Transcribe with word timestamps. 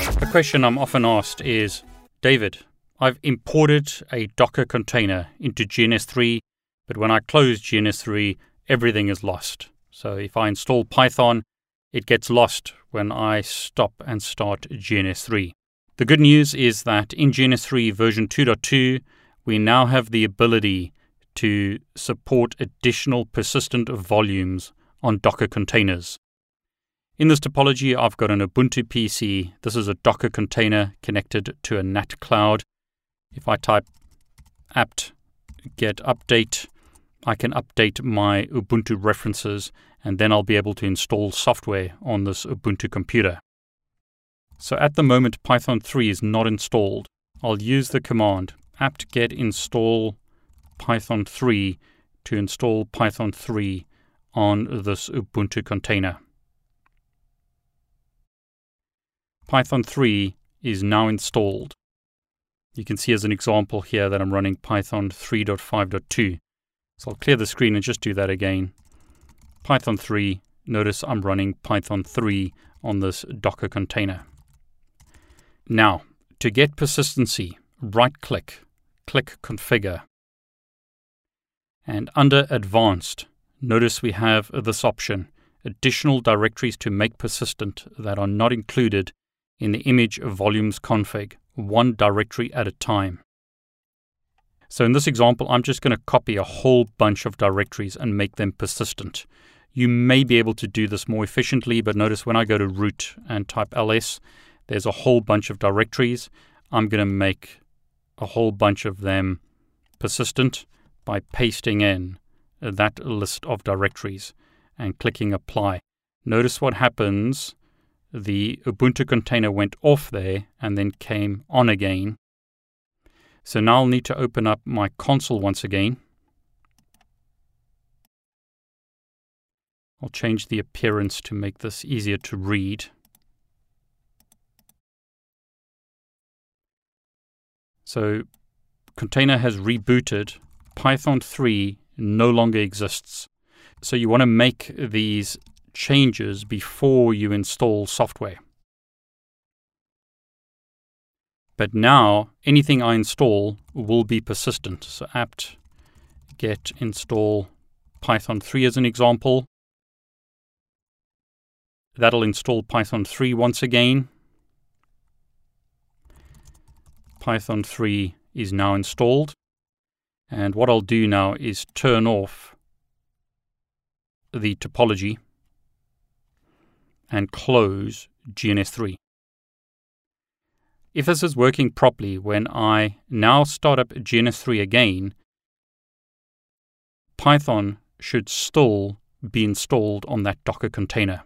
A 0.00 0.28
question 0.30 0.64
I'm 0.64 0.78
often 0.78 1.04
asked 1.04 1.40
is 1.40 1.82
David, 2.22 2.58
I've 2.98 3.18
imported 3.22 3.90
a 4.12 4.26
Docker 4.36 4.64
container 4.64 5.28
into 5.38 5.64
GNS3, 5.64 6.40
but 6.86 6.96
when 6.96 7.10
I 7.10 7.20
close 7.20 7.60
GNS3, 7.60 8.36
everything 8.68 9.08
is 9.08 9.24
lost. 9.24 9.68
So 9.90 10.16
if 10.16 10.36
I 10.36 10.48
install 10.48 10.84
Python, 10.84 11.42
it 11.92 12.06
gets 12.06 12.30
lost 12.30 12.74
when 12.90 13.10
I 13.10 13.40
stop 13.40 13.92
and 14.06 14.22
start 14.22 14.66
GNS3. 14.70 15.52
The 15.96 16.04
good 16.04 16.20
news 16.20 16.54
is 16.54 16.84
that 16.84 17.12
in 17.12 17.30
GNS3 17.30 17.92
version 17.92 18.28
2.2, 18.28 19.00
we 19.44 19.58
now 19.58 19.86
have 19.86 20.10
the 20.10 20.24
ability 20.24 20.92
to 21.36 21.78
support 21.96 22.54
additional 22.60 23.26
persistent 23.26 23.88
volumes 23.88 24.72
on 25.02 25.18
Docker 25.18 25.48
containers. 25.48 26.18
In 27.20 27.28
this 27.28 27.38
topology, 27.38 27.94
I've 27.94 28.16
got 28.16 28.30
an 28.30 28.40
Ubuntu 28.40 28.82
PC. 28.84 29.52
This 29.60 29.76
is 29.76 29.88
a 29.88 29.94
Docker 29.94 30.30
container 30.30 30.94
connected 31.02 31.54
to 31.64 31.76
a 31.76 31.82
NAT 31.82 32.18
cloud. 32.20 32.62
If 33.34 33.46
I 33.46 33.56
type 33.56 33.84
apt 34.74 35.12
get 35.76 35.98
update, 35.98 36.66
I 37.26 37.34
can 37.34 37.52
update 37.52 38.02
my 38.02 38.46
Ubuntu 38.46 38.96
references 38.98 39.70
and 40.02 40.16
then 40.18 40.32
I'll 40.32 40.42
be 40.42 40.56
able 40.56 40.72
to 40.72 40.86
install 40.86 41.30
software 41.30 41.92
on 42.00 42.24
this 42.24 42.46
Ubuntu 42.46 42.90
computer. 42.90 43.38
So 44.56 44.78
at 44.78 44.96
the 44.96 45.02
moment, 45.02 45.42
Python 45.42 45.78
3 45.78 46.08
is 46.08 46.22
not 46.22 46.46
installed. 46.46 47.06
I'll 47.42 47.60
use 47.60 47.90
the 47.90 48.00
command 48.00 48.54
apt 48.80 49.12
get 49.12 49.30
install 49.30 50.16
Python 50.78 51.26
3 51.26 51.78
to 52.24 52.36
install 52.36 52.86
Python 52.86 53.30
3 53.30 53.84
on 54.32 54.84
this 54.84 55.10
Ubuntu 55.10 55.62
container. 55.62 56.16
Python 59.50 59.82
3 59.82 60.36
is 60.62 60.84
now 60.84 61.08
installed. 61.08 61.74
You 62.76 62.84
can 62.84 62.96
see 62.96 63.12
as 63.12 63.24
an 63.24 63.32
example 63.32 63.80
here 63.80 64.08
that 64.08 64.22
I'm 64.22 64.32
running 64.32 64.54
Python 64.54 65.08
3.5.2. 65.10 66.38
So 66.98 67.10
I'll 67.10 67.16
clear 67.16 67.34
the 67.34 67.46
screen 67.46 67.74
and 67.74 67.82
just 67.82 68.00
do 68.00 68.14
that 68.14 68.30
again. 68.30 68.72
Python 69.64 69.96
3, 69.96 70.40
notice 70.66 71.02
I'm 71.02 71.22
running 71.22 71.54
Python 71.64 72.04
3 72.04 72.54
on 72.84 73.00
this 73.00 73.24
Docker 73.40 73.68
container. 73.68 74.24
Now, 75.68 76.02
to 76.38 76.52
get 76.52 76.76
persistency, 76.76 77.58
right 77.82 78.20
click, 78.20 78.60
click 79.08 79.36
Configure. 79.42 80.02
And 81.84 82.08
under 82.14 82.46
Advanced, 82.50 83.26
notice 83.60 84.00
we 84.00 84.12
have 84.12 84.48
this 84.54 84.84
option 84.84 85.26
additional 85.64 86.20
directories 86.20 86.76
to 86.76 86.88
make 86.88 87.18
persistent 87.18 87.84
that 87.98 88.16
are 88.16 88.28
not 88.28 88.52
included 88.52 89.12
in 89.60 89.72
the 89.72 89.80
image 89.80 90.18
volumes 90.20 90.80
config, 90.80 91.34
one 91.54 91.94
directory 91.94 92.52
at 92.52 92.66
a 92.66 92.72
time. 92.72 93.20
So 94.68 94.84
in 94.84 94.92
this 94.92 95.06
example, 95.06 95.46
I'm 95.50 95.62
just 95.62 95.82
going 95.82 95.96
to 95.96 96.02
copy 96.06 96.36
a 96.36 96.44
whole 96.44 96.86
bunch 96.96 97.26
of 97.26 97.36
directories 97.36 97.96
and 97.96 98.16
make 98.16 98.36
them 98.36 98.52
persistent. 98.52 99.26
You 99.72 99.88
may 99.88 100.24
be 100.24 100.38
able 100.38 100.54
to 100.54 100.66
do 100.66 100.88
this 100.88 101.06
more 101.06 101.22
efficiently, 101.22 101.80
but 101.80 101.94
notice 101.94 102.24
when 102.24 102.36
I 102.36 102.44
go 102.44 102.56
to 102.56 102.66
root 102.66 103.14
and 103.28 103.46
type 103.46 103.76
ls, 103.76 104.20
there's 104.68 104.86
a 104.86 104.92
whole 104.92 105.20
bunch 105.20 105.50
of 105.50 105.58
directories. 105.58 106.30
I'm 106.72 106.88
going 106.88 107.06
to 107.06 107.14
make 107.14 107.60
a 108.18 108.26
whole 108.26 108.52
bunch 108.52 108.84
of 108.84 109.00
them 109.00 109.40
persistent 109.98 110.66
by 111.04 111.20
pasting 111.32 111.80
in 111.80 112.18
that 112.60 113.04
list 113.04 113.44
of 113.46 113.64
directories 113.64 114.32
and 114.78 114.98
clicking 114.98 115.32
apply. 115.32 115.80
Notice 116.24 116.60
what 116.60 116.74
happens 116.74 117.54
the 118.12 118.60
Ubuntu 118.64 119.06
container 119.06 119.50
went 119.50 119.76
off 119.82 120.10
there 120.10 120.44
and 120.60 120.76
then 120.76 120.90
came 120.92 121.44
on 121.48 121.68
again. 121.68 122.16
So 123.44 123.60
now 123.60 123.76
I'll 123.76 123.86
need 123.86 124.04
to 124.06 124.18
open 124.18 124.46
up 124.46 124.60
my 124.64 124.90
console 124.98 125.40
once 125.40 125.64
again. 125.64 125.96
I'll 130.02 130.08
change 130.08 130.48
the 130.48 130.58
appearance 130.58 131.20
to 131.22 131.34
make 131.34 131.58
this 131.58 131.84
easier 131.84 132.16
to 132.18 132.36
read. 132.36 132.86
So 137.84 138.22
container 138.96 139.38
has 139.38 139.56
rebooted. 139.56 140.38
Python 140.74 141.20
3 141.20 141.76
no 141.96 142.30
longer 142.30 142.58
exists. 142.58 143.26
So 143.82 143.96
you 143.96 144.08
want 144.08 144.20
to 144.20 144.26
make 144.26 144.72
these 144.78 145.36
changes 145.80 146.44
before 146.44 147.14
you 147.14 147.32
install 147.32 147.86
software. 147.86 148.38
But 151.56 151.72
now 151.72 152.28
anything 152.44 152.82
I 152.82 152.94
install 152.94 153.56
will 153.72 154.04
be 154.04 154.20
persistent. 154.20 154.84
So 154.84 155.06
apt 155.14 155.56
get 156.36 156.70
install 156.80 157.48
Python 158.02 158.40
3 158.40 158.66
as 158.66 158.76
an 158.76 158.84
example. 158.84 159.46
That'll 161.96 162.22
install 162.22 162.62
Python 162.62 163.06
3 163.06 163.32
once 163.32 163.62
again. 163.62 164.10
Python 167.20 167.62
3 167.64 168.14
is 168.34 168.52
now 168.52 168.74
installed. 168.74 169.32
And 170.30 170.54
what 170.54 170.68
I'll 170.68 170.82
do 170.82 171.06
now 171.06 171.36
is 171.40 171.64
turn 171.74 172.06
off 172.06 172.54
the 174.32 174.54
topology 174.56 175.16
and 177.10 177.32
close 177.32 178.08
GNS3. 178.32 178.94
If 180.92 181.06
this 181.06 181.22
is 181.22 181.36
working 181.36 181.70
properly, 181.70 182.18
when 182.18 182.48
I 182.48 182.98
now 183.08 183.44
start 183.44 183.78
up 183.78 183.90
GNS3 183.90 184.60
again, 184.60 185.14
Python 187.16 187.78
should 188.00 188.28
still 188.28 188.98
be 189.28 189.44
installed 189.44 190.04
on 190.08 190.22
that 190.24 190.42
Docker 190.44 190.70
container. 190.70 191.22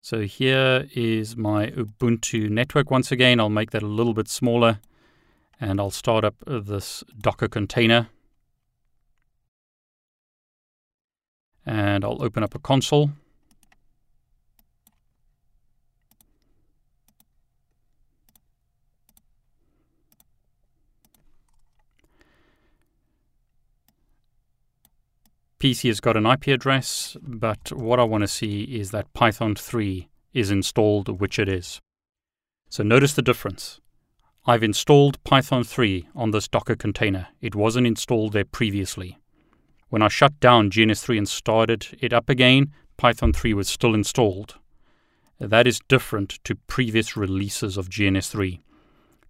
So 0.00 0.22
here 0.22 0.88
is 0.94 1.36
my 1.36 1.66
Ubuntu 1.66 2.48
network 2.48 2.90
once 2.90 3.12
again. 3.12 3.38
I'll 3.38 3.50
make 3.50 3.72
that 3.72 3.82
a 3.82 3.86
little 3.86 4.14
bit 4.14 4.26
smaller 4.26 4.80
and 5.60 5.78
I'll 5.78 5.90
start 5.90 6.24
up 6.24 6.36
this 6.46 7.04
Docker 7.20 7.48
container. 7.48 8.08
And 11.68 12.02
I'll 12.04 12.22
open 12.22 12.42
up 12.42 12.54
a 12.54 12.58
console. 12.58 13.10
PC 25.60 25.88
has 25.88 26.00
got 26.00 26.16
an 26.16 26.24
IP 26.24 26.46
address, 26.48 27.16
but 27.20 27.72
what 27.72 27.98
I 27.98 28.04
want 28.04 28.22
to 28.22 28.28
see 28.28 28.62
is 28.62 28.92
that 28.92 29.12
Python 29.12 29.56
3 29.56 30.08
is 30.32 30.50
installed, 30.52 31.20
which 31.20 31.38
it 31.38 31.48
is. 31.48 31.80
So 32.70 32.84
notice 32.84 33.12
the 33.14 33.22
difference. 33.22 33.80
I've 34.46 34.62
installed 34.62 35.22
Python 35.24 35.64
3 35.64 36.08
on 36.14 36.30
this 36.30 36.46
Docker 36.46 36.76
container. 36.76 37.28
It 37.40 37.56
wasn't 37.56 37.88
installed 37.88 38.34
there 38.34 38.44
previously. 38.44 39.18
When 39.88 40.02
I 40.02 40.08
shut 40.08 40.38
down 40.38 40.70
GNS3 40.70 41.18
and 41.18 41.28
started 41.28 41.98
it 42.00 42.12
up 42.12 42.28
again, 42.28 42.72
Python 42.96 43.32
3 43.32 43.54
was 43.54 43.68
still 43.68 43.94
installed. 43.94 44.56
That 45.40 45.66
is 45.66 45.80
different 45.88 46.40
to 46.44 46.56
previous 46.56 47.16
releases 47.16 47.76
of 47.76 47.88
GNS3. 47.88 48.60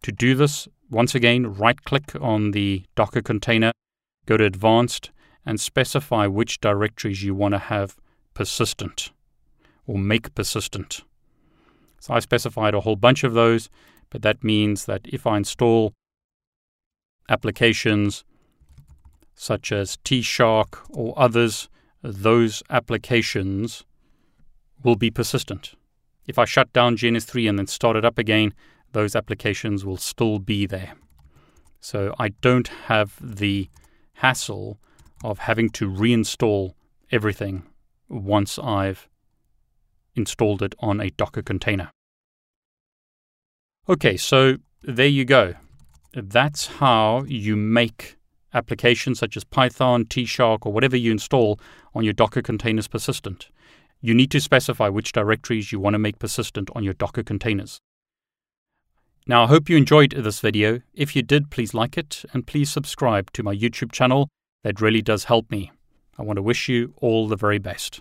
To 0.03 0.13
do 0.13 0.35
this, 0.35 0.67
once 0.91 1.15
again, 1.15 1.55
right 1.55 1.83
click 1.85 2.13
on 2.21 2.53
the 2.53 2.85
Docker 2.97 3.23
container, 3.23 3.73
go 4.27 4.37
to 4.37 4.45
Advanced, 4.45 5.11
and 5.45 5.61
specify 5.61 6.27
which 6.27 6.61
directories 6.61 7.23
you 7.23 7.35
want 7.35 7.53
to 7.53 7.59
have 7.59 7.97
persistent 8.35 9.13
or 9.87 9.99
make 9.99 10.35
persistent. 10.35 11.03
So 12.01 12.15
I 12.15 12.21
specified 12.21 12.75
a 12.75 12.81
whole 12.81 12.97
bunch 12.97 13.23
of 13.23 13.35
those, 13.35 13.69
but 14.11 14.23
that 14.23 14.43
means 14.43 14.87
that 14.87 15.03
if 15.05 15.27
I 15.27 15.37
install 15.37 15.93
applications 17.29 18.25
such 19.39 19.71
as 19.71 19.97
TShark 19.99 20.79
or 20.91 21.15
others, 21.17 21.69
those 22.03 22.61
applications 22.69 23.85
will 24.83 24.97
be 24.97 25.13
persistent. 25.13 25.75
If 26.27 26.41
I 26.41 26.45
shut 26.45 26.73
down 26.73 26.97
GNS3 26.97 27.49
and 27.49 27.59
then 27.59 27.69
start 27.69 27.97
it 27.97 28.05
up 28.05 28.19
again, 28.19 28.53
those 28.93 29.15
applications 29.15 29.85
will 29.85 29.97
still 29.97 30.41
be 30.41 30.67
there. 30.67 30.95
So 31.81 32.17
I 32.19 32.31
don't 32.41 32.67
have 32.87 33.15
the 33.23 33.71
hassle 34.15 34.81
of 35.23 35.39
having 35.39 35.71
to 35.71 35.89
reinstall 35.89 36.73
everything 37.13 37.63
once 38.09 38.59
I've 38.59 39.09
installed 40.17 40.63
it 40.63 40.75
on 40.81 41.01
a 41.01 41.11
Docker 41.11 41.43
container. 41.43 41.93
Okay, 43.89 44.17
so 44.17 44.57
there 44.83 45.07
you 45.07 45.25
go. 45.25 45.55
That's 46.13 46.67
how 46.67 47.23
you 47.29 47.55
make 47.55 48.18
applications 48.55 49.19
such 49.19 49.37
as 49.37 49.45
Python, 49.45 50.05
TShark, 50.05 50.59
or 50.63 50.73
whatever 50.73 50.97
you 50.97 51.11
install 51.11 51.59
on 51.95 52.05
your 52.05 52.13
Docker 52.13 52.43
containers 52.43 52.89
persistent. 52.89 53.49
You 54.01 54.15
need 54.15 54.31
to 54.31 54.41
specify 54.41 54.89
which 54.89 55.13
directories 55.13 55.73
you 55.73 55.81
want 55.81 55.95
to 55.95 55.99
make 55.99 56.19
persistent 56.19 56.71
on 56.75 56.85
your 56.85 56.95
Docker 56.95 57.23
containers. 57.23 57.81
Now, 59.27 59.45
I 59.45 59.49
hope 59.49 59.69
you 59.69 59.77
enjoyed 59.77 60.13
this 60.13 60.41
video. 60.41 60.81
If 60.95 61.15
you 61.15 61.23
did, 61.23 61.51
please 61.51 61.75
like 61.75 61.99
it 61.99 62.25
and 62.33 62.47
please 62.47 62.71
subscribe 62.71 63.31
to 63.33 63.43
my 63.43 63.55
YouTube 63.55 63.93
channel. 63.93 64.29
That 64.65 64.81
really 64.81 65.03
does 65.03 65.25
help 65.25 65.51
me. 65.51 65.71
I 66.17 66.23
want 66.23 66.39
to 66.39 66.43
wish 66.43 66.69
you 66.69 66.95
all 66.97 67.29
the 67.29 67.37
very 67.37 67.59
best. 67.59 68.01